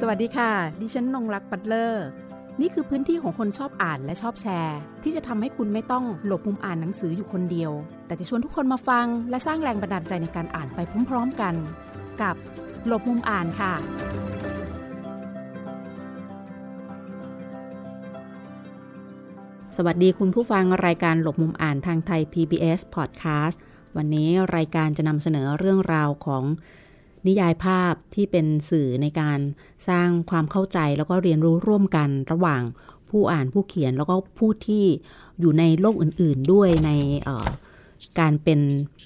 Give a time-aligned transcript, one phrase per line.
[0.00, 2.06] สวัสดีค่ะ ดิฉันนงรักปัตเลอร์
[2.60, 7.72] นี่คือพื้นที่ของคนชอบอ่านและชอบแชร์ ที่จะทำให้คุณไม่ต้องหลบมุมอ่านหนังสืออยู่คนเดียว
[8.06, 11.54] แต่จะชวนทุกคนมาฟัง และสร้างแรงบันดาลใจในการอ่านไปพร้อมๆกัน
[12.22, 12.36] กับ
[12.86, 13.72] หลบมุมอ่านค่ะ
[19.76, 23.56] สวัสดีคุณผู้ฟังรายการหลบมุมอ่านทางไทย PBS Podcast
[23.96, 26.44] วันนี้รายการจะนำเสนอเรื่องราวของ
[27.26, 29.38] นิยายภาพที่เป็นสื่อในการ
[29.88, 32.62] สร้างความเข้าใจแล้วก็เรียนรู้ร่วมกันระหว่าง
[33.10, 34.84] ผู้อ่านผู้เขียนแล้วก็ผู้ที่
[35.40, 36.90] อยู่ในโลกอื่น ๆ ด้วยใน
[38.20, 38.60] การเป็น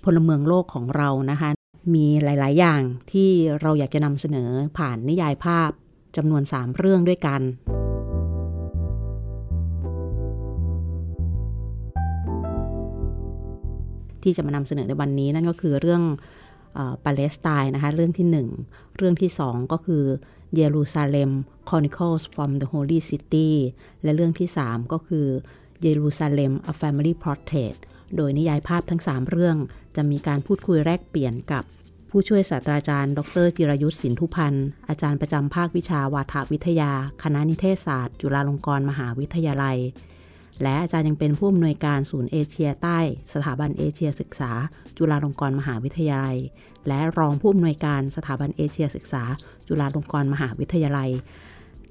[0.05, 1.51] พลเมืองโลกของเรานะคะ
[1.95, 2.81] มีหลาย ๆ อย่าง
[3.13, 5.71] ที่เราอยากจะนำเสนอผ่านนิยายภาพ
[6.17, 7.43] จำนวน 3 เรื่องด้วยกัน
[14.23, 16.03] ที่จะมานำเสนอในวันนี้นั่นก็คือเรื่อง
[17.05, 18.27] ปาเลสไตน์นะคะเรื่องที่
[18.63, 20.05] 1 เรื่องที่ 2 ก็คือ
[20.57, 21.31] เยรูซาเล็ม
[21.69, 23.51] Chronicles from the Holy City
[24.03, 25.27] และเรื่องที่ 3 ก็คือ
[25.83, 27.77] เยรูซาเล็ม A Family Portrait
[28.17, 29.57] โดยนิยายภาพทั้ง 3 เรื่อง
[29.97, 31.65] จะมีการพูดคุยแลกเปลี่ยนกับ
[32.11, 39.79] ผู้ช่วยศาสตราจารย์ ดรจิรยุทธสินทุพันธ์ อาจารย์ประจำภาควิชาวาทวิทยา คณะนิเทศศาสตร์ จุฬาลงกรณ์มหาวิทยาลัย
[40.63, 42.99] และอาจารย์ยังเป็นผู้อำนวยการศูนย์เอเชียใต้
[43.33, 44.53] สถาบันเอเชียศึกษา
[44.97, 46.39] จุฬาลงกรณ์มหาวิทยาลัย
[46.89, 49.23] และรองผู้อำนวยการสถาบันเอเชียศึกษา
[49.69, 51.11] จุฬาลงกรณ์มหาวิทยาลัย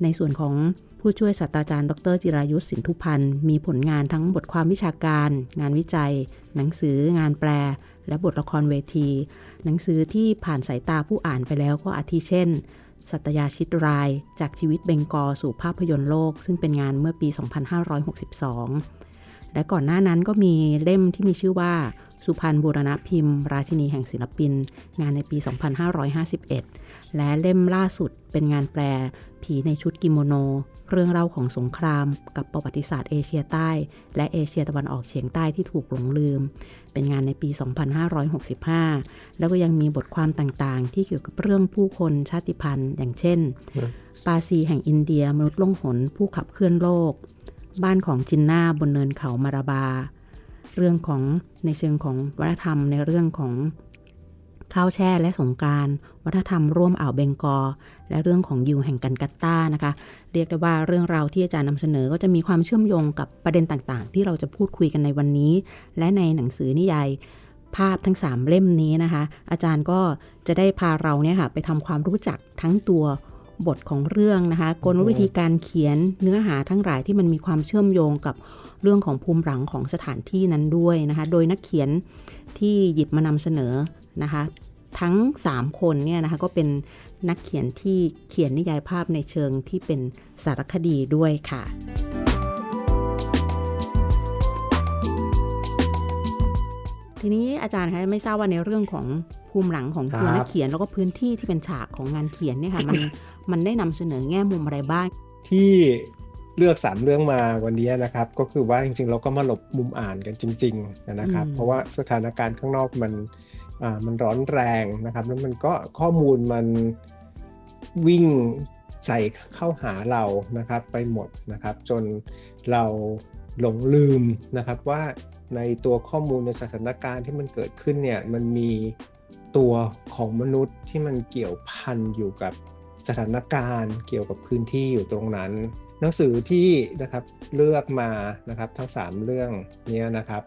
[0.03, 0.53] ในส่วนของ
[0.99, 5.29] ผู้ช่วยศาสตราจารย์ ดรจิรายุทธสินทุพันธ์มีผลงานทั้งบทความวิชาการ
[5.61, 6.13] งานวิจัย
[6.55, 7.49] หนังสืองานแปล
[8.07, 9.09] และบทละครเวที
[9.63, 12.49] หนังสือที่ผ่านสายตาผู้อ่านไปแล้วก็อาทิเช่น
[13.11, 17.27] สัตยาชิตรายจากชีวิตเบงกอสู่ภาพยนตร์โลก ซึ่งเป็นงานเมื่อปี
[18.65, 21.73] 2562 และก่อนหน้านั้นก็มีเล่มที่มีชื่อว่า
[22.25, 24.51] สุพรรณบูรณพิมพ์ ราชินีแห่งศิลปิน
[25.01, 25.37] งานในปี
[26.61, 28.81] 2551 และเล่มล่าสุดเป็นงานแปล
[29.43, 30.33] ผีในชุดกิโมโน
[30.89, 33.69] เรื่องเล่าของสงคราม กับประวัติศาสตร์เอเชียใต้
[34.15, 36.41] และเอเชียตะวันออกเฉียงใต้ที่ถูกหลงลืม
[36.97, 37.49] เป็นงานในปี
[38.23, 43.39] 2565 แล้วก็ยังมีบทความต่างๆ ที่เกี่ยวกับเรื่องผู้คนชาติพันธุ์ อย่างเช่น
[44.25, 47.13] ปาซีแห่งอินเดีย มนุษย์ล่องหน ผู้ขับเคลื่อนโลก
[47.83, 49.85] บ้านของจินนาบนเนินเขามาราบา
[50.75, 51.21] เรื่องของ
[51.65, 53.53] ในเชิงของวัฒนธรรมในเรื่องของ
[54.73, 55.87] ข้าวแช่และสงการ
[56.25, 57.57] วัฒนธรรมร่วมอ่าวเบงกอ
[58.09, 59.91] และเรื่องของยูแห่งกันกัตตานะคะ
[60.33, 65.53] เรียกได้ว่าเรื่องราวที่อาจารย์นำเสนอก็จะมีความเชื่อมโยงกับประเด็นต่างๆ ที่เราจะพูดคุยกันในวันนี้
[65.97, 67.07] และในหนังสือนิยาย
[67.75, 70.01] ภาพทั้ง 3 เล่มนี้นะคะ อาจารย์ก็
[70.47, 73.03] จะได้พาเราเนี่ยค่ะไปทำความรู้จักทั้งตัว
[73.67, 78.35] บทของเรื่องนะคะกลวิธีการเขียนเนื้อหาทั้งหลายที่มันมีความเชื่อมโยงกับ
[78.81, 81.89] เรื่องของภูมิหลังของสถานที่นั้นด้วยนะคะ โดยนักเขียน
[82.59, 83.73] ที่หยิบมานำเสนอ
[84.23, 84.43] นะคะ
[84.99, 85.15] ทั้ง
[85.49, 86.67] 3 คนเนี่ยนะคะก็เป็น
[87.29, 89.99] นักเขียนที่เขียนนิยายภาพในเชิงที่เป็น
[90.43, 91.63] สารคดีด้วยค่ะ
[97.21, 99.05] ทีนี้อาจารย์คะไม่ทราบว่าในเรื่องของ
[99.51, 102.99] ภูมิหลังของตัวนักเขียนแล้วก็พื้นที่ที่เป็นฉากของงานเขียนเนี่ยค่ะมัน
[103.51, 105.05] มันได้นำเสนอแง่มุมอะไรบ้าง
[105.49, 105.71] ที่
[106.57, 113.11] เลือกสามเรื่องมาวันนี้นะครับ ก็คือว่าจริงๆ เราก็มาหลบมุมอ่านกันจริง ๆ นะครับ เพราะว่าสถานการณ์ข้างนอกมัน
[114.05, 116.65] มันร้อนแรงนะครับ แล้วมันก็ข้อมูลมัน
[118.07, 118.25] วิ่ง
[119.05, 119.19] ใส่
[119.55, 120.23] เข้าหาเรา
[120.57, 122.03] นะครับไปหมดนะครับ จน
[122.71, 122.83] เรา
[123.59, 124.21] หลงลืม
[124.57, 125.01] นะครับว่า
[125.55, 128.71] ในตัวข้อมูลในสถานการณ์ที่มันเกิดขึ้นเนี่ยมันมี
[129.57, 129.73] ตัว
[130.15, 132.53] ของมนุษย์ที่มันเกี่ยวพันอยู่กับ
[133.07, 135.51] สถานการณ์ เกี่ยวกับพื้นที่อยู่ตรงนั้น
[136.01, 136.69] หนังสือที่
[137.01, 137.23] นะครับ
[137.55, 138.09] เลือกมา
[138.49, 139.49] นะครับทั้ง 3 เรื่อง
[139.93, 140.41] นี้นะครับ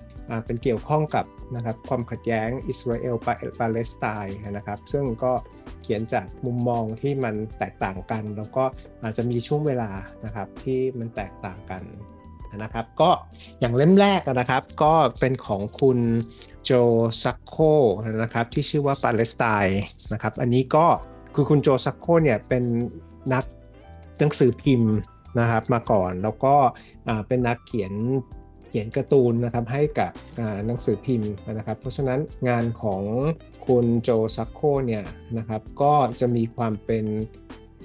[0.45, 1.25] เป็นเกี่ยวข้องกับ
[1.55, 3.17] นะครับความขัดแย้งอิสราเอล
[3.61, 5.33] ปาเลสไตน์นะครับ ซึ่งก็
[5.83, 8.65] เขียนจากมุมมองที่มันแตกต่างกัน แล้วก็
[9.03, 9.91] อาจจะมีช่วงเวลา
[10.25, 11.83] นะครับที่มันแตกต่างกัน
[12.63, 13.11] นะครับ ก็
[13.61, 15.99] อย่างเล่มแรกนะครับ ก็เป็นของคุณ
[16.65, 16.71] โจ
[17.23, 17.57] ซักโค
[18.23, 19.81] นะครับที่ชื่อว่าปาเลสไตน์
[20.13, 20.87] นะครับ อันนี้ก็
[21.35, 22.65] คือคุณโจซักโคเนี่ยเป็น
[23.33, 23.45] นัก
[24.19, 24.95] หนังสือพิมพ์
[25.41, 26.55] นะครับมาก่อนแล้วก็
[27.29, 27.93] เป็นนักเขียน
[28.71, 30.11] เขียนการ์ตูนนะครับให้กับ
[30.67, 33.03] หนังสือพิมพ์นะครับ เพราะฉะนั้นงานของ
[33.67, 35.05] คุณโจซักโคเนี่ย
[35.39, 37.05] นะครับก็จะมีความเป็น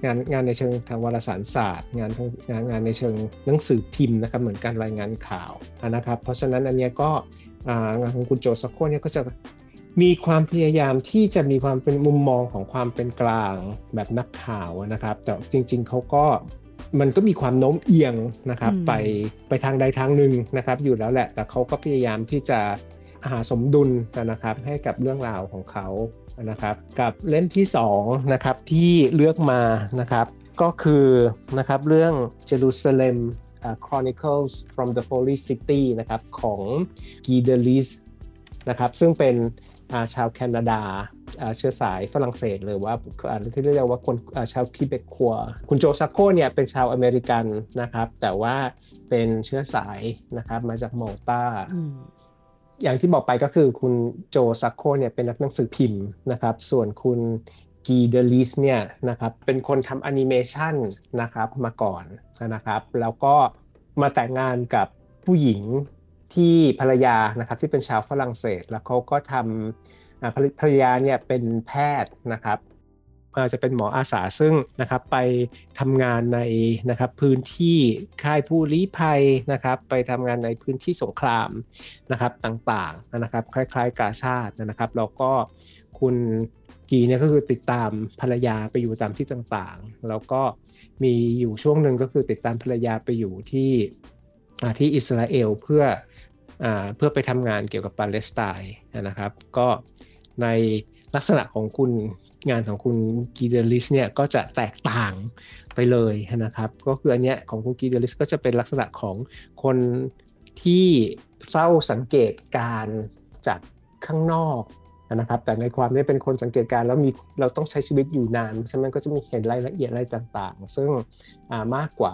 [0.04, 2.12] งานงานในเชิงทางวารสารศาสตร์ งาน
[2.50, 3.16] งานงานในเชิง
[3.46, 5.54] หนังสือพิมพ์นะครับเหมือนการรายงานข่าว
[5.90, 7.10] นะครับ เพราะฉะนั้นอันนี้ก็
[8.02, 9.22] งานของคุณโจซักโคเนี่ยก็จะ
[10.02, 13.56] มีความพยายามที่จะมีความเป็นมุมมองของความเป็นกลาง
[13.96, 16.26] แบบนักข่าวนะครับ แต่จริง ๆเขาก็
[17.00, 18.16] มันก็มีความโน้มเอียง
[18.52, 18.94] นะครับไป
[19.50, 22.60] ไปทางใดทางหนึ่งนะครับอยู่แล้วแหละ แต่เขาก็พยายามที่จะ
[23.32, 23.90] หาสมดุล
[24.32, 25.88] นะครับให้กับเรื่องราวของเขา
[26.50, 27.66] นะครับกับเล่มที่
[28.00, 29.62] 2นะครับที่เลือกมา
[30.02, 30.26] นะครับ
[30.62, 31.06] ก็คือ
[31.58, 32.14] นะครับเรื่อง
[32.50, 33.18] Jerusalem
[33.86, 36.62] Chronicles from the Holy City นะครับของ
[37.26, 37.88] Guy d e l i s
[38.70, 39.36] นะครับซึ่งเป็น
[40.14, 40.82] ชาวแคนาดา
[41.58, 42.94] เชื้อสายฝรั่งเศสหรือว่า
[43.54, 44.16] ที่เรียกว่าคน
[44.54, 45.34] ชาวคิเบกคัว
[45.70, 47.46] คุณโจซักโกเนี่ยเป็นชาวอเมริกัน
[47.82, 48.56] นะครับ แต่ว่า
[49.10, 50.00] เป็นเชื้อสาย
[50.38, 51.44] นะครับมาจากมอลตา
[52.84, 53.94] อย่างที่บอกไปก็คือคุณ
[54.30, 57.20] โจซักโกเนี่ยเป็นนักหนังสือพิมพ์นะครับ ส่วนคุณ
[57.88, 60.76] กีเดลิสเนี่ยนะครับเป็นคนทำแอนิเมชัน
[61.22, 62.04] นะครับมาก่อน
[62.54, 63.36] นะครับ แล้วก็
[64.02, 64.88] มาแต่งงานกับ
[65.26, 65.62] ผู้หญิง
[66.34, 71.72] ที่ภรรยานะครับที่เป็นชาวฝรั่งเศส แล้วเขาก็ทำภรรยาเนี่ยเป็นแพ
[72.04, 72.60] ทย์นะครับ
[73.54, 75.18] จะเป็นหมออาสาซึ่งนะครับไป
[75.80, 76.40] ทำงานใน
[76.90, 77.78] นะครับพื้นที่
[78.24, 79.22] ค่ายผู้ลี้ภัย
[79.54, 81.50] นะครับไปทำงานในพื้นที่สงคราม
[82.12, 85.32] นะครับต่างๆนะครับคล้ายๆ กาชาตินะครับแล้วก็
[86.00, 86.16] คุณ
[86.90, 87.90] กีเนี่ยก็คือติดตาม
[88.22, 90.42] ภรรยาไปอยู่ตามที่ต่างๆ แล้วก็
[91.04, 93.72] มีอยู่ช่วงหนึ่งก็คือติดตามภรรยาไปอยู่ที่
[94.80, 95.84] ที่อิสราเอลเพื่อ
[96.96, 98.74] เพื่อไปทำงานเกี่ยวกับปาเลสไตน์
[99.08, 99.68] นะครับ ก็
[100.42, 100.48] ใน
[101.16, 101.92] ลักษณะของคุณ
[102.50, 102.98] งานของคุณ
[103.38, 105.14] กีเดลิสเนี่ยก็จะแตกต่าง
[105.76, 109.16] ไปเลยนะครับ ก็คืออันเนี้ยของคุณกีเดลิสก็จะเป็นลักษณะของ
[109.64, 109.78] คน
[110.64, 110.88] ที่
[111.50, 112.88] เฝ้าสังเกตการ
[113.48, 113.60] จาก
[114.06, 114.62] ข้างนอก
[115.14, 117.10] นะครับ แต่ในความที่เป็นคนสังเกตการแล้วมี
[117.40, 120.90] เราต้องใช้ชีวิตอยู่นานฉะนั้นก็จะมีเห็นรายละเอียดอะไรต่างๆ ซึ่ง
[121.76, 122.14] มากกว่า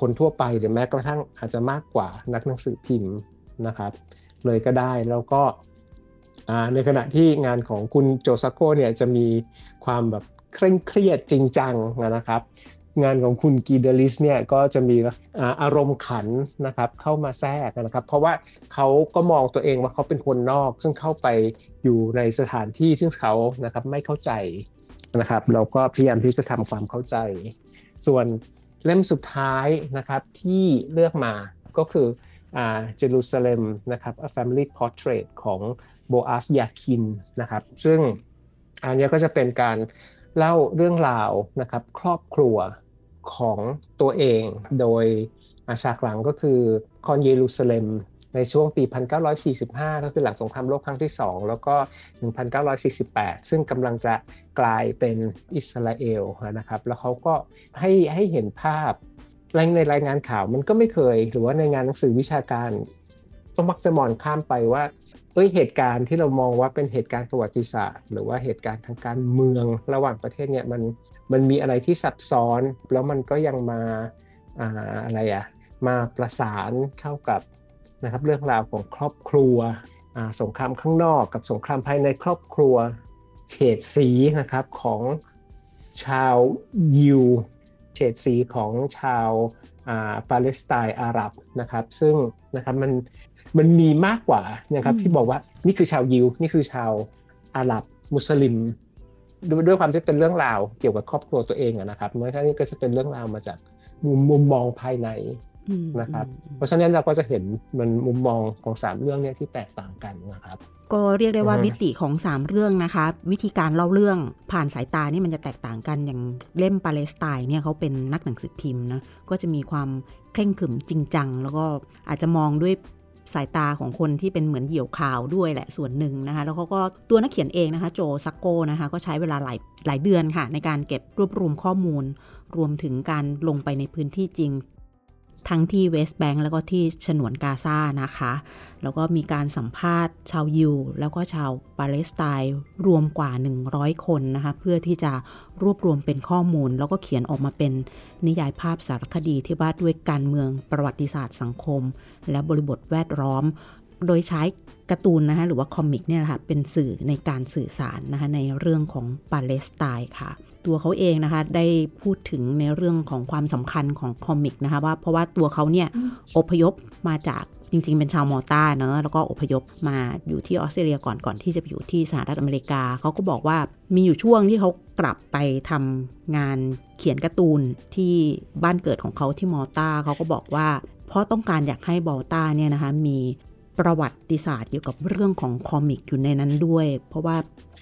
[0.00, 3.14] คนทั่วไปหรือแม้กระทั่งอาจจะมากกว่านักหนังสือพิมพ์
[3.66, 3.92] นะครับ
[4.44, 5.42] เลยก็ได้แล้วก็
[6.74, 9.26] ในขณะที่งานของคุณโจซาโกเนี่ยจะมี
[9.84, 10.24] ความแบบ
[10.54, 11.74] เคร่งเครียดจริงจัง
[12.16, 12.42] นะครับ
[13.02, 14.96] งานของคุณกีเดลิสเนี่ยก็จะมี
[15.62, 16.26] อารมณ์ขัน
[16.66, 18.32] นะครับเข้ามาแทรกนะครับ เพราะว่า
[18.74, 21.28] เขาก็มองตัวเองว่าเขาเป็นคนนอก ซึ่งเข้าไป
[21.82, 23.34] อยู่ในสถานที่ซึ่งเขา
[23.64, 24.30] นะครับไม่เข้าใจ
[25.20, 27.16] นะครับ เราก็พยายามที่จะทำความเข้าใจ
[28.06, 28.26] ส่วน
[28.84, 29.66] เล่มสุดท้าย
[29.98, 31.32] นะครับที่เลือกมา
[31.78, 32.06] ก็คือ
[32.96, 33.62] เจรูซาเล็ม
[33.92, 35.60] นะครับ A Family Portrait ของ
[36.08, 37.02] โบอาสยาคิน
[37.40, 38.00] นะครับ ซึ่ง
[38.84, 39.76] อันนี้ก็จะเป็นการ
[40.36, 41.30] เล่าเรื่องราว
[41.60, 42.56] นะครับครอบครัว
[43.36, 43.58] ของ
[44.00, 44.44] ตัวเอง
[44.80, 45.04] โดย
[45.68, 46.60] อาชากหลังก็คือ
[47.06, 47.86] คอนเยรูซาเล็ม
[48.34, 48.82] ในช่วงปี
[49.44, 51.76] 1945 ก็คือหลังสงครามโลกครั้งที่ 2 แล้วก็
[52.62, 54.14] 1948 ซึ่งกำลังจะ
[54.60, 55.16] กลายเป็น
[55.56, 56.22] อิสราเอล
[56.58, 57.34] นะครับ แล้วเขาก็
[57.80, 58.92] ให้ให้เห็นภาพ
[59.76, 62.70] ในรายงานข่าวมันก็ไม่เคย หรือว่าในงานหนังสือวิชาการ
[63.56, 64.82] ก็มักจะมองข้ามไปว่า
[65.34, 69.64] เอ้ยเหตุการณ์ที่เรามองว่าเป็นเหตุการณ์ประวัติศาสตร์ หรือว่าเหตุการณ์ทางการเมือง
[69.94, 70.82] ระหว่างประเทศเนี่ยมัน
[71.32, 72.60] มันมีอะไรที่ซับซ้อน
[72.92, 73.80] แล้วมันก็ยังมา
[74.60, 75.44] อ่าอะไรอะ
[75.86, 77.40] มาประสานเข้ากับ
[78.04, 79.56] นะครับเรื่องราวของครอบครัว
[80.40, 82.76] สงครามข้างนอกกับสงครามภายในครอบครัว
[83.50, 84.08] เฉดสี
[84.40, 85.02] นะครับของ
[86.04, 86.36] ชาว
[86.96, 87.22] ยิว
[87.94, 89.28] เฉดสีของชาว
[90.30, 92.14] ปาเลสไตน์อาหรับนะครับซึ่ง
[92.56, 92.92] นะครับมัน
[93.58, 94.42] มันมีมากกว่า
[94.74, 96.92] นะครับที่บอกว่านี่คือชาวยิวนี่คือชาว
[97.56, 97.82] อาหรับ
[98.14, 98.56] มุสลิม
[99.66, 103.58] ด้วยความที่เป็นเรื่องราวเกี่ยวกับครอบครัวตัวเองนะครับเมื่อนี้ก็จะเป็นเรื่องราวมาจาก
[104.04, 105.08] มุมมุมมองภายใน
[106.00, 106.26] นะครับ
[106.56, 107.42] เพราะฉะนั้นเราก็จะเห็น
[107.78, 110.58] มันมุมมองของสามเรื่องนี้ที่แตกต่างกันนะครับ
[110.92, 114.18] ก็เรียกได้ว่ามิติของสามเรื่องนะคะ วิธีการเล่าเรื่อง
[114.52, 116.20] ผ่านสายตานี่มันจะแตกต่างกันอย่าง
[116.58, 119.88] เล่มปาเลสไตน์เนี่ยเขาเป็นนักหนังสือพิมพ์นะก็จะมีความ
[120.32, 121.64] เคร่งขรึมจริงจัง แล้วก็
[122.08, 122.74] อาจจะมองด้วย
[123.34, 126.80] สายตาของคนที่เป็นเหมือนเหยี่ยวข่าวด้วยแหละส่วนหนึ่งนะคะ แล้วเขาก็
[127.10, 132.04] ตัวนักเขียนเองนะคะ โจซักโกนะคะ ก็ใช้เวลาหลายหลายเดือนค่ะ ในการเก็บรวบรวมข้อมูล
[132.56, 134.50] รวมถึงการลงไปในพื้นที่จริง
[135.48, 138.32] ทั้งที่เวสต์แบงก์แล้วก็ที่ฉนวนกาซานะคะ
[138.82, 142.54] แล้วก็มีการสัมภาษณ์ชาวยิวแล้วก็ชาวปาเลสไตน์
[142.86, 143.30] รวมกว่า
[143.68, 145.12] 100 คนนะคะ เพื่อที่จะ
[145.62, 147.72] รวบรวมเป็นข้อมูล แล้วก็เขียนออกมาเป็น
[148.26, 151.82] นิยายภาพสารคดีที่ว่าด้วยการเมืองประวัติศาสตร์สังคม
[152.30, 153.44] และบริบทแวดล้อม
[154.06, 154.42] โดยใช้
[154.90, 160.30] การ์ตูนนะคะหรือว่าคอมิกเนี่ยค่ะเป็นสื่อในการสื่อสารนะคะในเรื่องของปาเลสไตน์ค่ะ
[160.66, 161.66] ตัวเขาเองนะคะได้
[162.02, 165.88] พูดถึงในเรื่องของความสำคัญของคอมิกนะคะว่าเพราะว่าตัวเขาเนี่ย
[166.36, 166.72] อพยพ
[167.08, 173.58] มาจากจริง ๆ เป็นชาวมอต้าเนอะแล้วก็อพยพมาอยู่ที่ออสเตรเลียก่อนก่อนที่จะไปอยู่ที่สหรัฐอเมริกาเขาก็บอกว่า
[173.94, 174.70] มีอยู่ช่วงที่เขา
[175.00, 175.36] กลับไป
[175.70, 176.58] ทำงาน
[176.98, 177.60] เขียนการ์ตูน
[177.94, 178.14] ที่
[178.62, 180.68] บ้านเกิดของเขาที่มอต้าเขาก็บอกว่า
[181.06, 183.18] เพราะต้องการอยากให้บอต้าเนี่ยนะคะมี
[183.78, 187.36] ประวัติศาสตร์เกี่ยวกับเรื่องของคอมิกอยู่ในนั้นด้วย เพราะว่า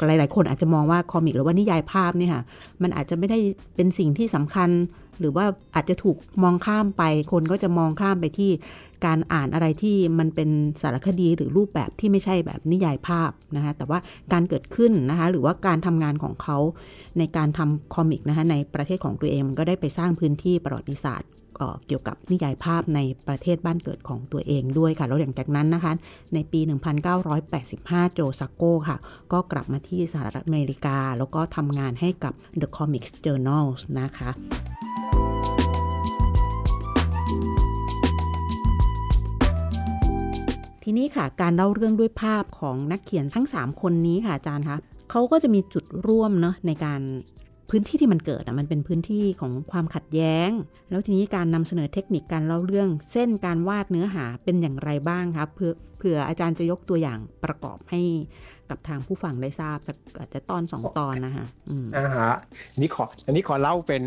[0.06, 2.42] หลาย ๆ คนอาจจะมองว่าคอมิกหรือว่านิยายภาพเนี่ยค่ะ
[2.82, 3.38] มันอาจจะไม่ได้
[3.76, 4.70] เป็นสิ่งที่สำคัญ
[5.20, 7.02] หรือว่าอาจจะถูกมองข้ามไป
[7.32, 8.50] คนก็จะมองข้ามไปที่
[9.06, 10.50] การอ่านอะไรที่มันเป็น
[10.82, 13.98] สารคดีหรือรูปแบบที่ไม่ใช่แบบนิยายภาพนะคะแต่ว่า
[14.32, 16.58] การเกิดขึ้นนะคะหรือว่าการทำงานของเขา
[17.18, 21.30] ในการทำคอมิกนะคะในประเทศของตัวเองมันก็ได้ไปสร้างพื้นที่ประวัติศาสตร์
[21.86, 25.92] เกี่ยวกับนิยายภาพในประเทศบ้านเกิดของตัวเองด้วยค่ะ แล้วหลังจากนั้นนะคะ
[26.34, 26.60] ในปี
[27.36, 28.96] 1985 โจซักโก้ค่ะ
[29.32, 34.30] ก็กลับมาที่สหรัฐอเมริกา แล้วก็ทำงานให้กับ The Comics Journals นะคะ
[40.82, 44.78] ทีนี้ค่ะ การเล่าเรื่องด้วยภาพของนักเขียนทั้ง 3 คนนี้ค่ะอาจารย์คะ
[45.10, 47.00] เขาก็จะมีจุดร่วมเนาะในการ
[47.74, 50.50] พื้นที่ที่มันเกิดอะมันเป็นพื้นที่ของความขัดแย้ง
[50.90, 58.00] แล้วทีนี้การนำเสนอเทคนิคการเล่าเรื่อง เส้นการวาดเนื้อหาเป็นอย่างไรบ้างครับเพื่อเผื่ออาจารย์จะยกตัวอย่างประกอบให้
[58.70, 61.46] กับทางผู้ฟังได้ทราบสักอาจจะตอนสองตอนนะคะ
[61.96, 62.32] อ่าฮะ
[62.80, 64.02] นี่ขออันนี้ขอเล่าเป็น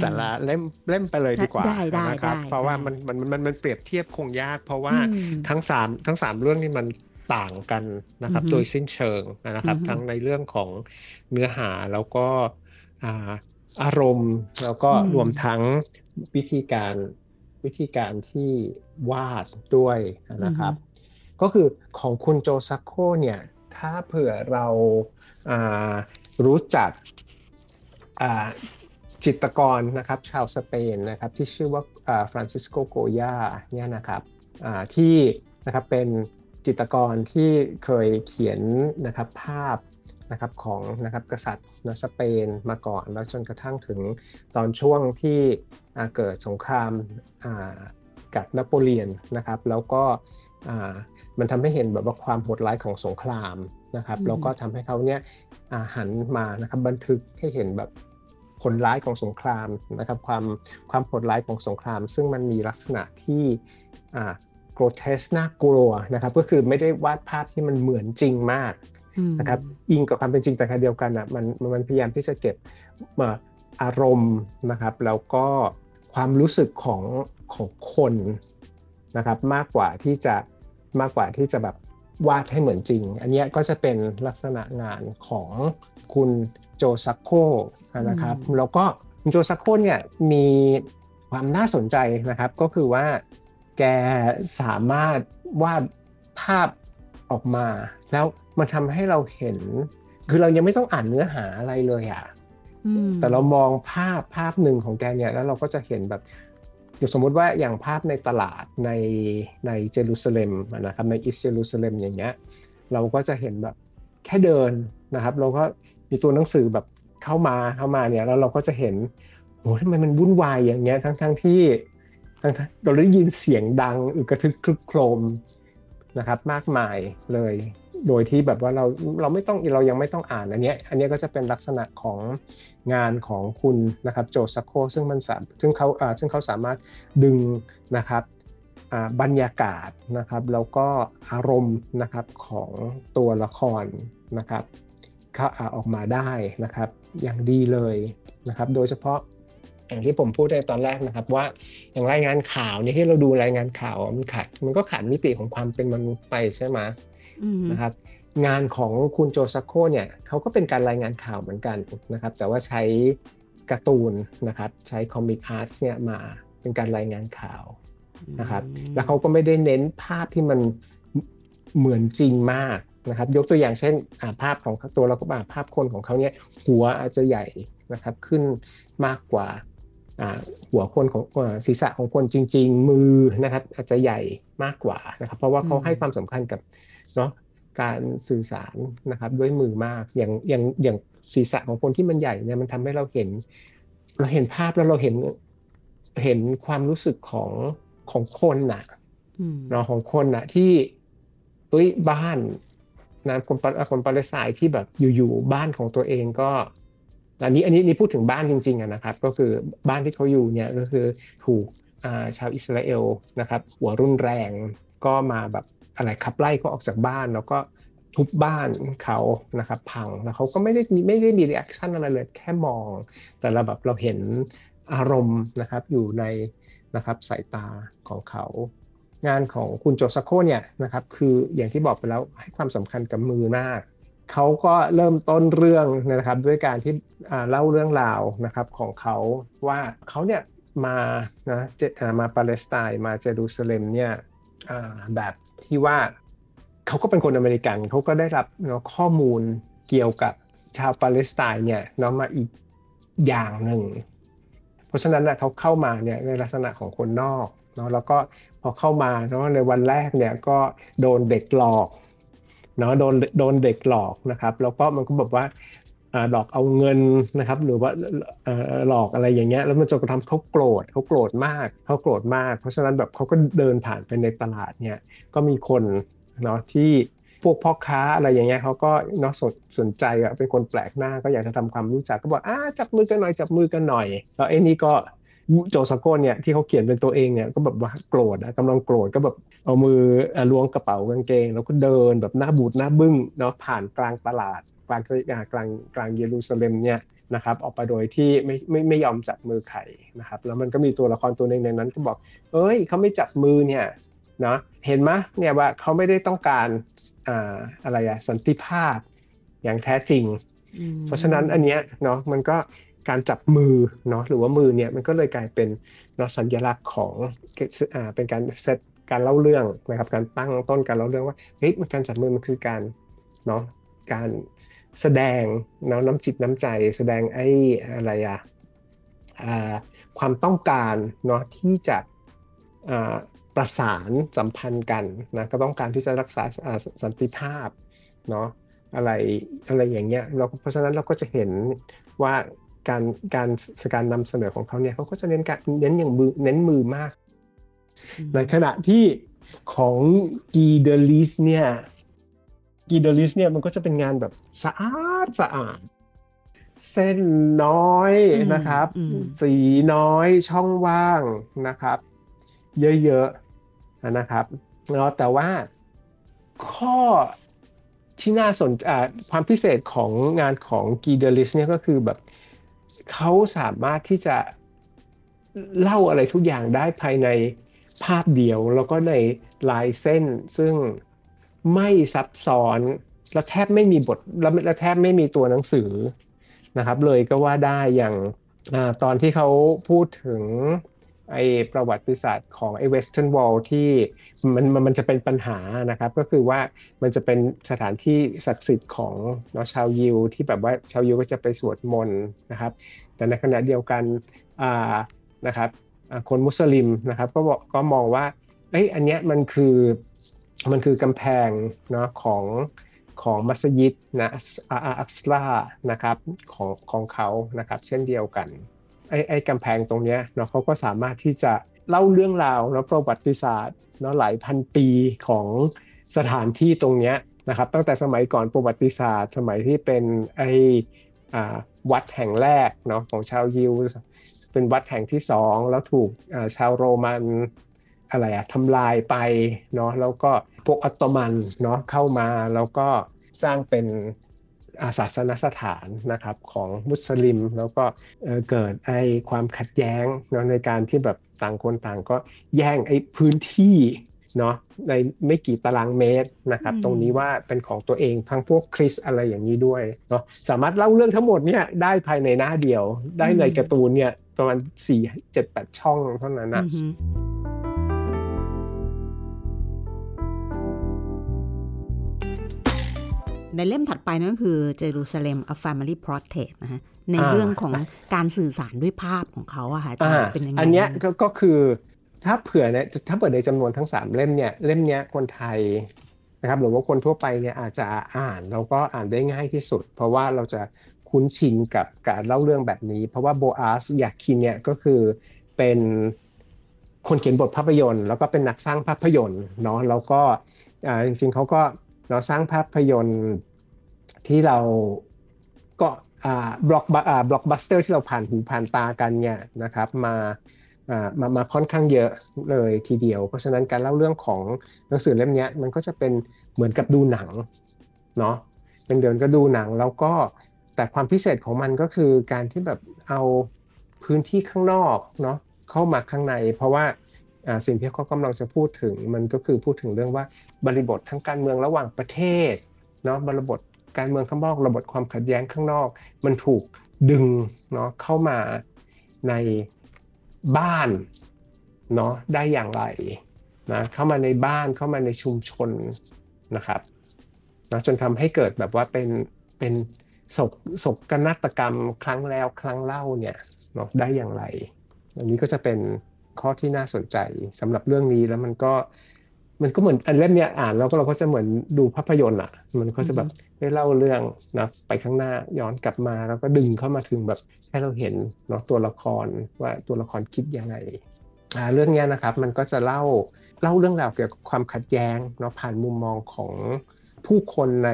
[0.00, 1.64] แต่ละเล่มเล่มไปเลยดีกว่า
[2.10, 4.96] นะครับเพราะว่ามันมันมันมันเปรียบเทียบคงยาก เพราะว่า
[5.48, 6.86] ทั้งสามทั้งสามเรื่องนี้มัน
[7.34, 7.84] ต่างกัน
[8.22, 10.70] นะครับโดยสิ้นเชิงนะครับทั้งในเรื่องของ
[11.32, 12.26] เนื้อหาแล้วก็
[13.82, 14.32] อารมณ์
[14.62, 15.60] แล้วก็รวมทั้ง
[16.34, 16.94] วิธีการ
[17.64, 18.50] วิธีการที่
[19.10, 19.98] วาดด้วย
[20.44, 20.74] นะครับ
[21.40, 21.66] ก็คือ
[21.98, 23.40] ของคุณโจซักโคเนี่ย
[23.76, 24.66] ถ้าเผื่อเรา
[26.44, 26.90] รู้จัก
[29.24, 31.82] จิตรกรนะครับชาวสเปนนะครับที่ชื่อว่า
[32.30, 33.34] ฟรานซิสโกโกยา
[33.72, 34.22] เนี่ยนะครับ
[34.94, 35.16] ที่
[35.66, 36.08] นะครับเป็น
[36.66, 37.50] จิตรกรที่
[37.84, 38.60] เคยเขียน
[39.06, 39.76] นะครับภาพ
[40.32, 44.00] นะครับของนะครับกษัตริย์นสเปนมาก่อนแล้วจนกระทั่งถึง
[44.56, 45.40] ตอนช่วงที่
[46.16, 46.92] เกิดสงคราม
[48.34, 50.02] กับนโปเลียนนะครับ แล้วก็
[51.38, 53.56] มันทำให้เห็นแบบว่าความโหดร้ายของสงคราม
[53.96, 55.20] นะครับแล้วก็ทำให้เขาเนี่ย
[55.94, 57.90] หันมานะครับบันทึกให้เห็นแบบ
[58.62, 60.44] ผลร้ายของสงครามนะครับความ
[60.90, 63.44] ความโหดร้ายของสงคราม ซึ่งมันมีลักษณะที่
[64.74, 68.72] โกรเทสน่ากลัวนะครับ ก็คือไม่ได้วาดภาพที่มันเหมือนจริงมาก
[69.38, 72.56] นะครับอิงกับความเป็นจริงแต่ขณะเดียวกันอะมันมันพยายามที่จะเก็บ
[73.82, 74.34] อารมณ์
[74.70, 75.46] นะครับแล้วก็
[76.14, 77.02] ความรู้สึกของ
[77.54, 78.14] ของคน
[79.16, 80.34] นะครับมากกว่าที่จะ
[81.00, 81.76] มากกว่าที่จะแบบ
[82.28, 85.50] วาดให้เหมือนจริง อันนี้ก็จะเป็นลักษณะงานของ
[86.14, 86.30] คุณ
[86.76, 87.30] โจซักโค
[88.08, 88.84] นะครับแล้วก็
[89.22, 90.00] คุณโจซักโคเนี่ย
[90.32, 90.46] มี
[91.30, 91.96] ความน่าสนใจ
[92.30, 93.04] นะครับก็คือว่า
[93.78, 93.82] แก
[94.60, 95.18] สามารถ
[95.62, 95.82] วาด
[96.40, 96.68] ภาพ
[97.32, 97.66] ออกมา
[98.12, 98.24] แล้ว
[98.58, 99.58] มันทำให้เราเห็น
[100.30, 102.24] คือเรายังไม่ต้องอ่านเนื้อหาอะไรเลยอะ
[103.20, 106.22] แต่เรามองภาพภาพหนึ่งของแกเนี่ยแล้วเราก็จะเห็นแบบ
[106.98, 108.90] อย่างสมมุติว่าอย่างภาพในตลาดใน
[109.66, 110.50] ในเยรูซาเล็ม
[110.86, 112.32] นะครับในอิสเยรูซาเล็มอย่างเงี้ย
[112.92, 113.74] เราก็จะเห็นแบบ
[114.24, 114.72] แค่เดิน
[115.14, 115.62] นะครับ เราก็
[116.10, 116.86] มีตัวหนังสือแบบ
[117.24, 118.94] เข้ามาเข้ามาเนี่ยแล้วเราก็จะเห็น
[119.60, 121.60] โอ้ทำไมมันวุ่นวายอย่างเงี้ยทั้งทั้งที่
[122.42, 122.52] ทั้ง
[122.84, 125.20] เราได้ยินเสียงดังอึกระทึกคลึกโครม
[126.18, 126.96] นะครับมากมาย
[127.34, 127.54] เลย
[128.08, 128.84] โดยที่แบบว่าเรา
[129.20, 132.18] เราไม่ต้องเรายังไม่ต้องอ่านอันนี้อันนี้ก็จะเป็นลักษณะของ
[132.94, 133.76] งานของคุณ
[134.06, 135.86] นะครับโจซักโคซึ่งมันสามซึ่งเขา
[136.18, 136.78] ซึ่งเขาสามารถ
[137.24, 137.38] ดึง
[137.96, 138.22] นะครับ
[139.20, 140.88] บรรยากาศนะครับแล้วก็
[141.30, 142.70] อารมณ์นะครับของ
[143.16, 143.84] ตัวละคร
[144.38, 144.64] นะครับ
[145.34, 146.30] เขาออกมาได้
[146.64, 146.88] นะครับ
[147.22, 147.96] อย่างดีเลย
[148.48, 149.18] นะครับโดยเฉพาะ
[149.88, 151.44] อย่างที่ผมพูดในตอนแรกนะครับ ว่า
[151.92, 156.78] อย่างรายงานข่าวเนี่ยที่เราดูรายงานข่าวมันขาดมันก็ขาดมิติของความเป็นมนุษย์ไปใช่ไหม
[157.70, 157.92] นะครับ
[158.46, 161.78] งานของคุณโจซักโกเนี่ยเขาก็เป็นการรายงานข่าวเหมือนกัน
[162.12, 162.82] นะครับ แต่ว่าใช้
[163.70, 164.12] การ์ตูน
[164.48, 166.18] นะครับ ใช้ comic art เนี่ยมา
[166.60, 167.62] เป็นการรายงานข่าว
[168.40, 168.62] นะครับ
[168.94, 170.60] แล้วเขาก็ไม่ได้เน้นภาพที่มัน
[171.78, 172.78] เหมือนจริงมาก
[173.10, 173.94] นะครับ ยกตัวอย่างเช่น
[174.42, 176.32] ภาพของตัวเราก็มาภาพคนของเขาเนี่ย
[176.66, 177.44] หัวอาจจะใหญ่
[177.92, 178.42] นะครับขึ้น
[179.06, 179.48] มากกว่า
[180.72, 181.22] หัวคนของ
[181.66, 183.14] ศีรษะของคนจริง ๆ มือ
[183.44, 184.20] นะครับอาจจะใหญ่
[184.62, 186.60] มากกว่านะครับ เพราะว่าเขาให้ความสำคัญกับ
[187.16, 187.30] เนาะ
[187.80, 188.76] การสื่อสาร
[189.10, 190.96] นะครับด้วยมือมากอย่างอย่างอย่าง
[191.34, 193.28] ศีรษะของคนที่มันใหญ่เนี่ยมันทำให้เราเห็น
[194.18, 195.14] เราเห็นภาพแล้วเราเห็น
[196.22, 197.50] เห็นความรู้สึกของ
[198.10, 198.82] ของคนน่ะ
[199.70, 200.70] เนาะของคนน่ะที่
[201.70, 202.38] เอ้ยบ้าน
[203.28, 203.58] นะคน
[203.90, 204.86] คนปาเลสไตน์ที่แบบ
[205.16, 206.50] อยู่ๆบ้านของตัวเองก็
[207.44, 209.50] อันนี้อันนี้นี่พูดถึงบ้านจริงๆนะครับ ก็คือ
[209.88, 211.04] บ้านที่เขาอยู่เนี่ยก็คือ
[211.44, 211.66] ถูก
[212.38, 213.02] ชาวอิสราเอล
[213.40, 214.50] นะครับ หัวรุนแรง
[215.04, 215.64] ก็มาแบบ
[215.96, 217.58] อะไรขับไล่เขาออกจากบ้านแล้วก็
[218.16, 218.68] ทุบบ้าน
[219.04, 219.18] เขา
[219.60, 222.88] นะครับ พังแล้วเขาก็ไม่ได้ไม่ได้มี reaction อะไรเลยแค่มอง
[223.40, 224.18] แต่เราแบบเราเห็น
[224.94, 226.24] อารมณ์นะครับอยู่ใน
[226.96, 227.66] นะครับสายตา
[228.08, 228.44] ของเขา
[229.26, 233.80] งานของคุณโจซโคเนี่ยนะครับคืออย่างที่บอกไปแล้วให้ความสำคัญกับมือมาก
[234.32, 236.92] เขาก็เริ่มต้นเรื่องนะครับด้วยการที่
[237.50, 239.16] เล่าเรื่องราวนะครับของเขา
[239.68, 240.42] ว่าเขาเนี่ย
[240.86, 240.96] มา
[241.50, 241.82] นะเจ
[242.20, 244.12] มาปาเลสไตน์มาเยรูซาเล็มเนี่ย
[245.16, 245.34] แบบ
[245.64, 245.98] ที่ว่า
[246.86, 249.42] เขาก็เป็นคนอเมริกันเขาก็ได้รับเนาะข้อมูล
[249.88, 250.34] เกี่ยวกับ
[250.78, 252.48] ชาวปาเลสไตน์เนี่ยเนาะมาอีก
[253.26, 253.82] อย่างหนึ่ง
[254.86, 257.46] เพราะฉะนั้นนะเขาเข้ามาเนี่ยในลักษณะของคนนอก
[257.76, 258.18] เนาะแล้วก็
[258.62, 260.58] พอเข้ามาเนาะในวันแรกเนี่ยก็
[261.00, 261.88] โดนเด็กหลอก
[262.78, 265.44] เนาะโดนโดนเด็กหลอกนะครับแล้วก็มันก็แบอกว่า
[266.30, 266.98] หลอกเอาเงิน
[267.38, 267.90] นะครับ หรือว่า
[268.88, 274.98] หลอกอะไรอย่างเงี้ยแล้วมันจะทำเขาโกรธเขาโกรธมากเขาโกรธมาก เพราะฉะนั้นแบบเขาก็เดินผ่านไปในตลาดเนี่ย
[275.34, 275.82] ก็มีคน
[276.44, 276.90] เนาะที่
[277.42, 284.92] พวกพ่อค้าอะไรอย่างเงี้ยเขาก็เนาะสนสนใจอะเป็นคนแปลกหน้าก็อยากจะทำความรู้จักก็บอกอ่าจับมือกันหน่อยจับมือกันหน่อยแล้วไอ้นี่ก็
[285.70, 290.00] โจสโกนเนี่ยที่เขาเขียนเป็นตัวเองเนี่ยก็แบบว่าโกรธอะกำลังโกรธก็แบบ เอามือ
[290.50, 295.02] ล้วงกระเป๋ากางเกง แล้วก็เดินแบบหน้าบูดหน้าบึ้งเนาะผ่านกลางตลาดกลาง
[295.52, 297.00] กลางกลางเยรูซาเล็มเนี่ย
[297.34, 299.84] นะครับออกไปโดยที่ไม่ไม่ไม่ยอมจับมือไข่
[300.20, 302.16] นะครับ แล้วมันก็มีตัวละครตัวหนึ่งในนั้นก็บอก
[302.52, 303.84] เอ้ยเขาไม่จับมือเนี่ย
[304.46, 306.68] นะเห็นไหมเนี่ยว่าเขาไม่ได้ต้องการ
[307.28, 307.54] อ่า
[307.84, 308.98] อะไรอะสันติภาพ
[309.64, 310.24] อย่างแท้จริง
[311.06, 312.56] เพราะฉะนั้นอันเนี้ยเนาะมันก็
[313.08, 313.74] การจับมือ
[314.10, 315.68] เนาะหรือว่ามือเนี่ยมันก็เลยกลายเป็น
[316.16, 317.14] เนาะสัญลักษณ์ของ
[317.94, 318.78] อ่าเป็นการเซต
[319.12, 322.82] การเล่าเรื่องนะครับ การตั้งต้นการเล่าเรื่องว่าเฮ้ยมันการจับมือมันคือการ
[323.46, 323.62] เนาะ
[324.12, 324.28] การ
[325.00, 325.44] แสดง
[325.88, 326.66] เนาะน้ำจิตน้ำใจ
[326.96, 327.46] แสดงไอ้
[327.94, 328.38] อะไรอะ
[330.18, 331.98] ความต้องการเนาะที่จะ
[333.56, 335.04] ประสานสัมพันธ์กัน
[335.36, 336.42] นะก็ต้องการที่จะรักษา
[337.02, 337.68] สันติภาพ
[338.30, 338.46] เนาะ
[338.96, 339.10] อะไร
[339.68, 341.50] อะไรอย่างเงี้ยเราเพราะฉะนั้นเราก็จะเห็น
[342.22, 342.34] ว่า
[342.88, 343.02] การ
[343.34, 343.48] การ
[343.94, 347.12] การนำเสนอของเขาเนี่ยเขาก็จะเน้นการเน้นอย่างมือเน้นมือมาก
[348.34, 349.04] ในขณะที่
[349.74, 349.98] ของ
[350.54, 351.66] กีเดลิสเนี่ย
[352.90, 354.32] กีเดลิสเนี่ยมันก็จะเป็นงานแบบ
[354.62, 355.78] สะอาดสะอาด
[356.92, 357.18] เส้น
[357.64, 358.12] น้อย
[358.54, 358.86] นะครับ
[359.40, 359.52] สี
[359.94, 361.22] น้อยช่องว่าง
[361.68, 361.98] นะครับ
[363.04, 364.44] เยอะๆนะครับ
[364.92, 365.48] แล้วแต่ว่า
[366.70, 366.98] ข้อ
[368.20, 368.84] ที่น่าสนใจ
[369.30, 372.18] ความพิเศษของงานของกีเดลิสเนี่ยก็คือแบบ
[373.12, 374.36] เขาสามารถที่จะ
[375.80, 377.28] เล่าอะไรทุกอย่างได้ภายใน
[378.04, 379.12] ภาพเดียวแล้วก็ใน
[379.70, 380.24] ลายเส้น
[380.58, 380.74] ซึ่ง
[381.74, 382.80] ไม่ซับซ้อน
[383.32, 384.18] และแทบไม่มีบท
[384.66, 385.90] และแทบไม่มีตัวหนังสือ
[386.78, 389.48] นะครับ เลยก็ว่าได้อย่างตอนที่เขา
[389.88, 390.42] พูดถึง
[391.32, 391.36] ไอ
[391.72, 393.88] ประวัติศาสตร์ของไอ Western Wall ที่
[394.54, 395.58] มันมันจะเป็นปัญหา
[395.90, 396.60] นะครับ ก็คือว่า
[397.02, 397.38] มันจะเป็น
[397.70, 399.14] สถานที่ศักดิ์สิทธิ์ของ
[399.52, 402.20] เนาะชาวยิวที่แบบว่าชาวยิวก็จะไปสวดมนต์
[402.52, 402.72] นะครับ
[403.16, 404.02] แต่ในขณะเดียวกัน
[405.46, 405.68] นะครับ
[406.28, 408.24] คนมุสลิมนะครับก็บอกก็มองว่า
[408.70, 409.76] เอ้ยอันเนี้ยมันคือ
[410.70, 411.48] มันคือกำแพง
[411.92, 412.44] เนาะของ
[413.22, 414.30] ของมัสยิดนะ
[415.00, 415.44] อัสลา
[415.90, 416.16] นะครับ
[416.54, 418.48] ของของเขานะครับเช่นเดียวกัน
[419.10, 421.52] ไอ้ไอ้กำแพงตรงเนี้ยเนาะเขาก็สามารถที่จะ
[421.88, 424.88] เล่าเรื่องราวเนาะประวัติศาสตร์เนาะหลายพันปี
[425.28, 425.46] ของ
[426.16, 427.16] สถานที่ตรงเนี้ย
[427.48, 430.04] นะครับตั้งแต่สมัยก่อนประวัติศาสตร์ สมัยที่เป็น
[430.36, 430.50] ไอ้
[431.92, 433.72] วัดแห่งแรกเนาะของชาวยิว
[434.52, 436.08] เป็นวัดแห่งที่สองแล้วถูก
[436.56, 437.22] ชาวโรมัน
[438.10, 439.16] อะไรอะทำลายไป
[439.74, 440.30] เนาะแล้วก็
[440.66, 442.88] พวกออตโตมันเนาะเข้ามาแล้วก็
[443.42, 443.86] สร้างเป็น
[444.82, 447.84] อาศาสนสถานนะครับของมุสลิม แล้วก็
[448.50, 448.92] เกิดไอ
[449.30, 452.16] ความขัดแย้งเนาะในการที่แบบต่างคนต่างก็
[452.56, 453.76] แย่งไอพื้นที่
[454.38, 454.54] เนาะ
[454.88, 454.92] ใน
[455.26, 462.84] ไม่กี่ตารางเมตรนะครับตรงนี้ว่าเป็นของตัวเองทั้งพวกคริสอะไรอย่างนี้ด้วยเนาะสามารถเล่าเรื่องทั้งหมดเนี่ยได้ภายในหน้าเดียว
[463.18, 465.00] ได้ในการ์ตูนเนี่ย ประมาณสี่
[465.32, 466.64] เจ็ดแปดช่องเท่านั้นนะ
[473.56, 476.80] ในเล่มถัดไปนั่นคือเจรูซาเล็ม a family portrait นะฮะ
[477.12, 477.72] ในเรื่องของ
[478.14, 480.84] การสื่อสารด้วยภาพของเขาอะค่ะจะเป็นยังไงอันนี้
[481.22, 481.58] ก็คือ
[482.24, 485.58] ถ้าเผื่อเนี่ยถ้าเปิดในจำนวนทั้ง 3 เล่มเนี่ยเล่มเนี้ยคนไทย
[486.42, 487.86] นะครับหรือว่าคนทั่วไปเนี่ยอาจจะ
[488.18, 490.62] อ่านแล้วก็อ่านได้ง่ายที่สุด เพราะว่าเราจะ
[491.12, 495.00] คุ้นชินกับการเล่าเรื่องแบบนี้ เพราะว่าโบอาซ ยาคินเนี่ยก็คือ
[495.56, 495.78] เป็น
[497.08, 500.20] คนเขียนบทภาพยนตร์ แล้วก็เป็นนักสร้างภาพยนตร์เนาะแล้วก็
[501.06, 501.62] จริงๆเขาก็
[502.08, 503.22] เราะสร้างภาพยนตร์
[504.26, 504.58] ที่เรา
[505.80, 505.88] ก็
[506.68, 510.14] block blockbuster ที่เราผ่านหูผ่านตากันเนี่ยนะครับมา
[511.20, 512.10] มามาค่อนข้างเยอะ
[512.50, 514.42] เลยทีเดียว เพราะฉะนั้นการเล่าเรื่องของ
[514.88, 516.12] หนังสือเล่มนี้มันก็จะเป็น
[516.54, 517.28] เหมือนกับดูหนัง
[518.18, 518.36] เนาะ
[518.86, 520.12] เป็นเดินก็ดูหนังแล้วก็
[520.74, 523.20] แต่ความพิเศษของมันก็คือการที่แบบเอา
[524.04, 525.36] พื้นที่ข้างนอกเนาะ
[525.70, 526.84] เข้ามาข้างใน เพราะว่า
[527.66, 530.24] สิ่งที่เขากำลังจะพูดถึงมันก็คือพูดถึงเรื่องว่า
[530.66, 532.20] บริบททั้งการเมืองระหว่างประเท
[532.52, 532.54] ศ
[533.04, 533.60] เนาะบริบท
[533.98, 535.88] การเมืองข้างนอกระบบความขัดแย้งข้างนอก
[536.24, 536.62] มันถูก
[537.10, 537.26] ดึง
[537.72, 538.38] เนาะเข้ามา
[539.28, 539.34] ใน
[540.58, 540.88] บ้าน
[541.94, 542.82] เนาะได้อย่างไร
[543.72, 545.70] นะเข้ามาในบ้านเข้ามาในชุมชน
[546.56, 546.80] นะครับ
[547.72, 549.08] นะจนทำให้เกิดแบบว่าเป็น
[549.58, 549.72] เป็น
[550.36, 550.50] ศก
[550.84, 553.36] ศกกนาฏกรรมครั้งแล้วครั้งเล่าเนี่ย
[553.74, 554.42] เนาะได้อย่างไร
[555.18, 555.78] อันนี้ก็จะเป็น
[556.40, 557.16] ข้อที่น่าสนใจ
[557.60, 558.72] สำหรับเรื่องนี้แล้วมันก็
[559.62, 561.46] มันก็เหมือนอันเล่มเนี้ยอ่านแล้วก็เราก็จะเหมือน
[561.78, 564.20] ดูภาพยนตร์อะ มันก็จะแบบได้เล่าเรื่อง
[564.58, 567.40] นะไปข้างหน้าย้อนกลับมาแล้วก็ดึงเข้ามาถึงแบบ
[567.70, 568.14] ให้เราเห็น
[568.48, 569.26] เนาะตัวละคร
[569.60, 570.74] ว่าตัวละครคิดยังไง
[571.56, 573.02] อ่าเรื่องนี้นะครับมันก็จะเล่า
[573.62, 576.52] เล่าเรื่องราวเกี่ยวกับความขัดแย้งเนาะผ่านมุมมองของ
[577.26, 577.90] ผู้คนใน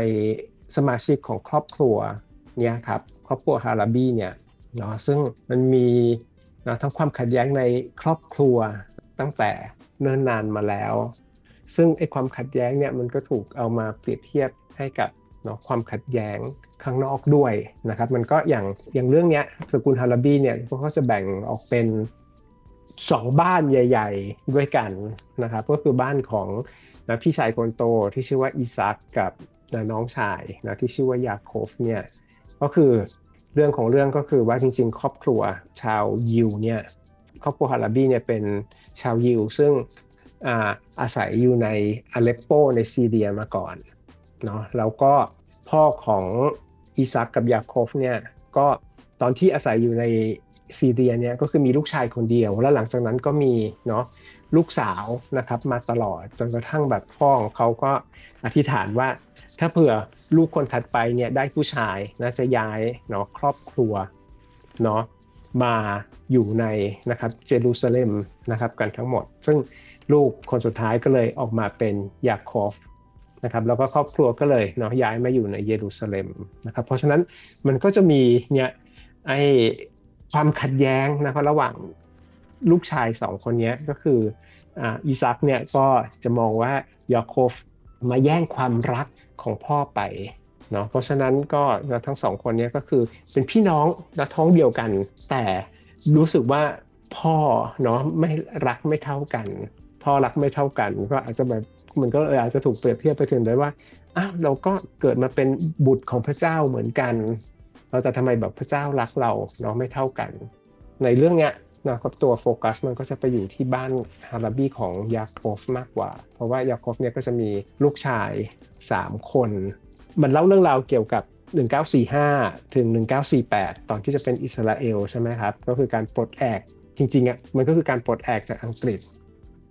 [0.77, 1.97] สมาชิกของครอบครัว
[2.59, 4.33] เนี่ยครับครอบครัวฮาราบีเนี่ย
[4.77, 5.19] เนาะซึ่ง
[5.51, 5.89] มันมี
[6.67, 7.63] นะทั้งความขัดแย้งใน
[8.03, 8.57] ครอบครัว
[9.21, 9.51] ตั้งแต่
[10.01, 10.95] เนิ่นนานมาแล้ว
[11.75, 15.11] ซึ่งไอ้ความขัดแย้งเนี่ยมันก็ถูกเอามาเปรียบเทียบให้กับ
[15.45, 16.39] เนาะความขัดแย้ง
[16.85, 17.55] ข้างนอกด้วย
[17.91, 21.87] นะครับมันก็อย่างอย่างเรื่องเนี้ยสกุลฮาราบีเนี่ยพวก็จะแบ่งออกเป็น
[23.11, 24.91] สองบ้านใหญ่ ๆ ด้วยกัน
[25.43, 26.49] นะครับก็คือบ้านของ
[27.09, 27.83] นะพี่ชายคนโต
[28.15, 29.33] ที่ชื่อว่าอิซักกับ
[29.75, 32.03] นะน้องชายนะที่ชื่อว่ายาโคฟเนี่ย
[32.63, 32.93] ก็คือ
[33.55, 35.41] เรื่องของเรื่องก็คือว่าจริง ๆ ครอบครัว
[35.83, 36.81] ชาวยิวเนี่ย
[37.43, 38.43] ครอบครัวฮาราบีเนี่ยเป็น
[39.01, 39.73] ชาวยิว ซึ่ง
[40.47, 41.69] อาอาศัยอยู่ใน
[42.13, 43.77] อเลปโปในซีเรียมาก่อน
[44.45, 45.13] เนาะแล้วก็
[45.71, 46.25] พ่อของ
[46.97, 48.19] อิซักกับยาโคฟเนี่ย
[48.57, 48.67] ก็
[49.21, 50.05] ตอนที่อาศัยอยู่ใน
[50.79, 53.55] ซีเรียเนี่ยก็คือมีลูกชายคนเดียว แล้วหลังจากนั้นก็มี
[53.89, 54.05] เนาะ
[54.57, 55.05] ลูกสาว
[55.39, 57.93] นะครับมาตลอดจนกระทั่งแบบพ่อของเขาก็
[58.45, 59.09] อธิษฐานว่า
[59.59, 59.93] ถ้าเผื่อ
[60.37, 63.93] ลูกคนถัดไปเนี่ยได้ผู้ชายนะจะย้ายเนาะครอบครัว
[64.83, 65.03] เนาะ
[65.65, 65.75] มา
[66.33, 66.65] อยู่ใน
[67.11, 68.11] นะครับเยรูซาเล็ม
[68.51, 69.57] นะครับกันทั้งหมด ซึ่ง
[70.13, 71.95] ลูกคนสุดท้ายก็เลยออกมาเป็น
[72.29, 72.75] ยาโคฟ
[73.45, 76.29] นะครับแล้วก็ครอบครัวก็เลยเนาะย้ายมาอยู่ในเยรูซาเล็ม
[76.67, 77.21] นะครับเพราะฉะนั้น
[77.67, 78.71] มันก็จะมีเนี่ย
[79.29, 79.33] ไอ
[80.33, 81.75] ความขัดแย้งนะครับระหว่าง
[82.71, 84.21] ลูกชายสองคนนี้ก็คือ
[84.79, 85.87] อิซักเนี่ยก็
[86.23, 86.73] จะมองว่า
[87.15, 87.53] ยาโคฟ
[88.11, 89.07] มาแย่งความรัก
[89.43, 90.01] ของพ่อไป
[90.73, 91.63] เนาะเพราะฉะนั้นก็
[92.07, 93.87] ทั้งสองคนนี้ก็คือเป็นพี่น้อง
[94.17, 94.91] และท้องเดียวกัน
[95.31, 95.45] แต่
[96.17, 96.63] รู้สึกว่า
[97.19, 97.37] พ่อ
[97.83, 98.31] เนาะไม่
[98.67, 99.47] รักไม่เท่ากัน
[100.05, 101.63] พ่อรักไม่เท่ากัน ก็อาจจะแบบ
[102.01, 103.71] มันก็อาจจะถูกเปรียบเทียบไปถึงได้ว่า
[104.17, 105.49] อ้าวเราก็เกิดมาเป็น
[105.87, 107.15] บุตรของพระเจ้าเหมือนกัน
[107.91, 110.31] เราแต่ทำไมแบบพระเจ้ารักเราเนาะไม่เท่ากัน
[111.05, 111.53] ในเรื่องเนี้ย
[111.89, 113.91] นะครับตัวโฟกัสมันก็จะไปอยู่ที่บ้าน
[114.29, 117.49] ฮาราบี้ของยาโคฟมากกว่า เพราะว่ายาโคฟเนี่ยก็จะมี
[117.85, 118.31] ลูกชาย
[118.81, 119.51] 3 คน
[120.23, 121.25] มันเล่าเรื่องราวเกี่ยวกับ
[121.99, 122.87] 1945 ถึง
[123.39, 126.61] 1948 ตอนที่จะเป็นอิสราเอลใช่ไหมครับ ก็คือการปลดแอก
[126.97, 129.01] จริงๆอะมันก็คือการปลดแอกจากอังกฤษ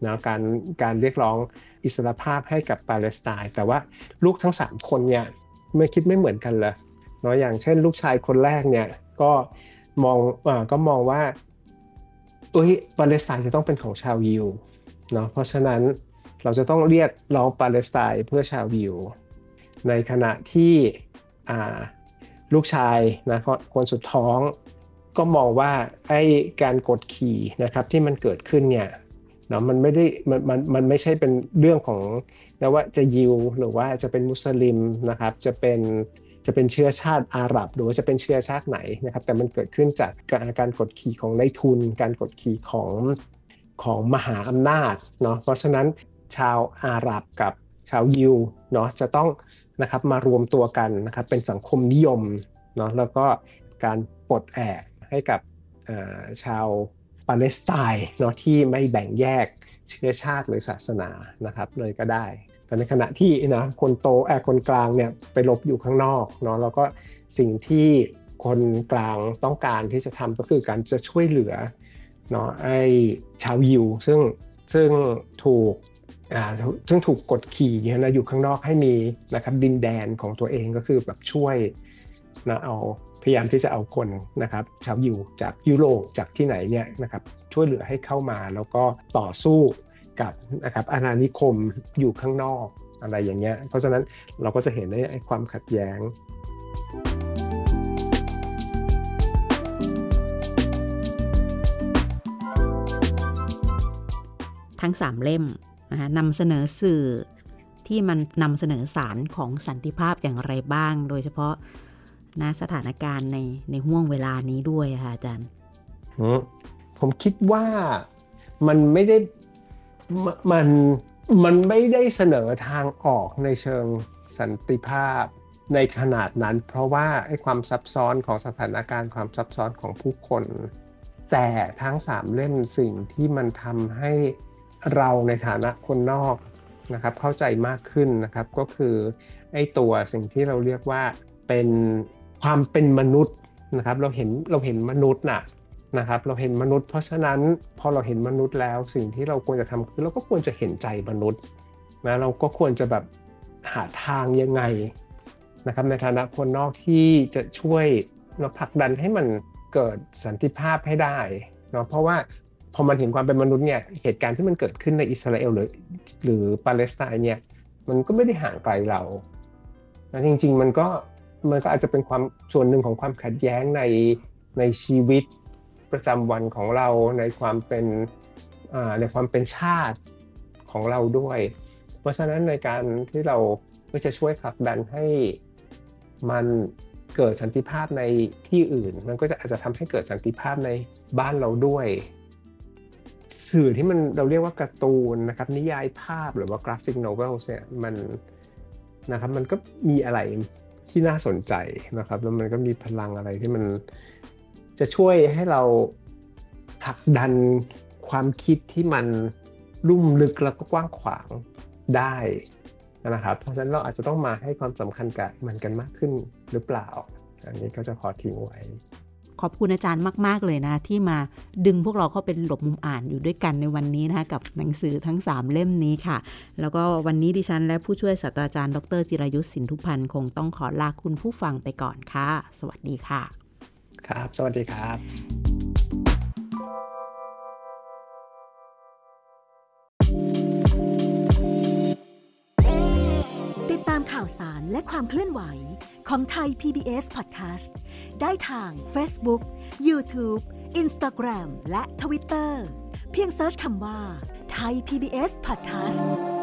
[0.05, 0.41] นะการ
[0.83, 1.37] การเรียกร้อง
[1.85, 3.77] อิสรภาพให้กับปาเลสไตน์แต่ว่า
[4.25, 5.25] ลูกทั้ง 3 คนเนี่ย
[5.75, 6.73] ไม่คิดไม่เหมือนกันเลย
[7.21, 8.87] เนาะอย่างเช่นลูกชายคนแรกเนี่ย
[9.21, 9.31] ก็
[10.03, 11.21] มองอก็มองว่า
[12.53, 14.45] เอ้ยปาเลสไตน์จะต้องเป็นของชาวยิว
[15.13, 15.81] เนาะเพราะฉะนั้น
[16.43, 18.95] เราจะต้องเรียกร้องปาเลสไตน์เพื่อชาวยิว
[19.87, 20.73] ในขณะที่
[22.53, 22.99] ลูกชาย
[23.31, 23.39] นะ
[23.73, 24.39] คนสุดท้อง
[25.17, 25.71] ก็มองว่า
[26.09, 26.21] ไอ้
[26.61, 28.89] การกดขี่นะครับที่มันเกิดขึ้นเนี่ย
[29.49, 32.01] เนาะมันไม่ได้มันมันมันไม่ใช่เป็นเรื่องของ
[32.61, 34.77] นะว่าจะยิวหรือว่าจะเป็นมุสลิม
[35.09, 35.79] นะครับ จะเป็น
[36.47, 42.91] จะเป็นเชื้อชาติอาหรับ หรือว่าจะเป็นเชื้อชาติไหนนะครับ แต่มันเกิดขึ้นจากการการกดขี่ของนายทุน การกดขี่ของ
[43.83, 45.85] ของมหาอำนาจเนาะเพราะฉะนั้น
[46.37, 47.53] ชาวอาหรับกับ
[47.89, 48.35] ชาวยิว
[48.73, 49.27] เนาะจะต้อง
[49.81, 52.21] นะครับมารวมตัวกันนะครับเป็นสังคมนิยม
[52.77, 53.25] เนาะแล้วก็
[53.85, 53.97] การ
[54.29, 55.39] ปลดแอกให้กับ
[56.43, 56.67] ชาว
[57.27, 59.45] ปาเลสไตน์เนาะที่ไม่แบ่งแยก
[59.89, 61.09] เชื้อชาติหรือศาสนา
[61.45, 62.25] นะครับเลยก็ได้
[62.67, 66.83] แต่ในขณะที่นะคนโตแอบคนกลางเนี่ยไปลบอยู่ข้างนอกเนาะแล้วก็
[67.37, 67.87] สิ่งที่
[68.45, 68.59] คน
[68.91, 71.53] กลางต้องการที่จะทำก็คือการจะช่วยเหลือ
[72.31, 72.79] เนาะไอ้
[73.43, 74.19] ชาวยิวซึ่ง
[74.73, 74.89] ซึ่ง
[75.43, 75.73] ถูก
[76.35, 76.51] อ่า
[76.89, 78.95] ซึ่งถูกกดขี่นะอยู่ข้างนอกให้มี
[79.35, 81.55] นะครับดินแดนของตัวเองก็คือแบบช่วย
[82.49, 82.77] นะเอา
[83.21, 84.09] พยายามที่จะเอาคน
[84.43, 87.21] นะครับชาวยิวจากยุโรปจากที่ไหนเนี่ยนะครับ
[87.53, 88.83] ช่วยเหลือให้เข้ามาแล้วก็
[89.17, 89.59] ต่อสู้
[90.21, 90.33] กับ
[90.65, 91.55] นะครับอาณานิคม
[91.99, 92.67] อยู่ข้างนอก
[93.01, 94.03] อะไรอย่างเงี้ย เพราะฉะนั้น
[94.41, 94.99] เราก็จะเห็นได้
[95.29, 95.99] ความขัดแย้ง
[104.81, 105.45] ทั้งสามเล่ม
[105.91, 107.03] นะคะนำเสนอสื่อ
[107.87, 111.53] ที่มันนำเสนอสารของสันติภาพอย่างไรบ้าง โดยเฉพาะ
[112.41, 113.37] ณสถานการณ์ใน
[113.71, 115.47] ในห่วงเวลานี้ด้วยค่ะอาจารย์
[116.99, 117.65] ผมคิดว่า
[118.67, 119.17] มันไม่ได้
[120.51, 120.67] มัน
[121.43, 123.85] มันไม่ได้เสนอทางออกในเชิง
[124.39, 125.23] สันติภาพ
[125.73, 130.43] ในขนาดนั้น เพราะว่าไอ้ความซับซ้อนของสถานการณ์ความซับซ้อนของผู้คน
[131.31, 131.47] แต่
[131.81, 134.13] ทั้งสามเล่มสิ่งที่มันทำให้
[134.95, 136.35] เราในฐานะคนนอก
[136.93, 138.95] นะครับเข้าใจมากขึ้นนะครับก็คือ
[139.53, 141.03] ไอ้ตัวสิ่งที่เราเรียกว่า
[141.47, 141.67] เป็น
[142.43, 143.35] ความเป็นมนุษย์
[143.77, 145.41] นะครับเราเห็นเราเห็นมนุษย์น่ะ
[145.97, 147.39] นะครับเราเห็นมนุษย์ เพราะฉะนั้น
[147.79, 151.41] พอเราเห็นมนุษย์แล้วสิ่งที่เราควรจะทำคือเราก็ควรจะเห็นใจมนุษย์
[152.05, 153.03] นะเราก็ควรจะแบบ
[153.73, 154.61] หาทางยังไง
[155.67, 157.85] นะครับในฐานะคนนอกที่จะช่วย
[158.39, 159.25] เราผลักดันให้มัน
[159.73, 161.19] เกิดสันติภาพให้ได้
[161.71, 162.15] เนาะเพราะว่า
[162.73, 165.69] พอมันเห็นความเป็นมนุษย์เนี่ยเหตุการณ์ที่มันเกิดขึ้นในอิสราเอลหรือ
[166.23, 167.39] หรือปาเลสไตน์เนี่ย
[167.89, 169.01] มันก็ไม่ได้ห่างไกลเรา
[170.11, 170.87] นะจริง ๆ มันก็
[171.49, 172.21] มันก็อาจจะเป็นความ
[172.53, 173.81] ส่วนหนึ่งของความขัดแย้งใน
[174.59, 175.23] ในชีวิต
[175.91, 176.87] ประจำวันของเรา
[177.19, 177.85] ในความเป็น
[178.99, 179.99] ในความเป็นชาติ
[180.71, 181.39] ของเราด้วย
[181.99, 183.37] เพราะฉะนั้นในการที่เรา
[184.05, 185.05] จะช่วยผลักดันให้
[186.31, 186.45] มัน
[187.15, 188.03] เกิดสันติภาพใน
[188.47, 190.69] ที่อื่น มันก็จะอาจจะทำให้เกิดสันติภาพใน
[191.19, 191.87] บ้านเราด้วย
[193.49, 197.95] สื่อที่มันเราเรียกว่าการ์ตูนนะครับนิยายภาพหรือว่า graphic novel เนี่ยมัน
[199.11, 199.55] นะครับมันก็
[199.89, 200.19] มีอะไร
[200.89, 201.53] ที่น่าสนใจ
[201.99, 203.63] นะครับแล้วมันก็มีพลังอะไรที่มัน
[204.79, 205.61] จะช่วยให้เรา
[206.83, 207.31] ผลักดัน
[208.09, 209.05] ความคิดที่มัน
[209.87, 211.27] ลุ่มลึกแล้วก็กว้างขวาง
[211.97, 212.15] ได้
[213.09, 216.11] นะครับ เพราะฉะนั้นเราอาจจะต้องมาให้ความสำคัญกับมันกันมากขึ้น
[216.51, 216.87] หรือเปล่า
[217.45, 218.59] อันนี้ก็จะขอทิ้งไว้
[219.41, 221.17] ขอบคุณอาจารย์มาก ๆ เลยนะ ที่มา
[221.65, 226.17] ดึงพวกเราเข้าเป็นหลบมุมอ่านอยู่ด้วยกันในวันนี้นะคะกับหนังสือทั้ง 3 เล่มนี้ค่ะ
[226.59, 233.46] แล้วก็วันนี้ดิฉันและผู้ช่วยศาสตราจารย์ ดรจิรายุทธสินทุพันธ์คงต้องขอลาคุณผู้ฟังไปก่อนค่ะ สวัสดีค่ะ
[234.07, 234.97] ครับ สวัสดีครับ
[243.71, 245.41] ติดตามข่าวสารและความเคลื่อนไหว
[246.09, 247.69] ของไทย PBS Podcast
[248.21, 249.41] ได้ทาง Facebook,
[249.87, 250.41] YouTube,
[250.81, 252.51] Instagram และ Twitter
[253.11, 253.99] เพียงเซิร์ชคำว่า
[254.51, 256.36] ไทย PBS Podcast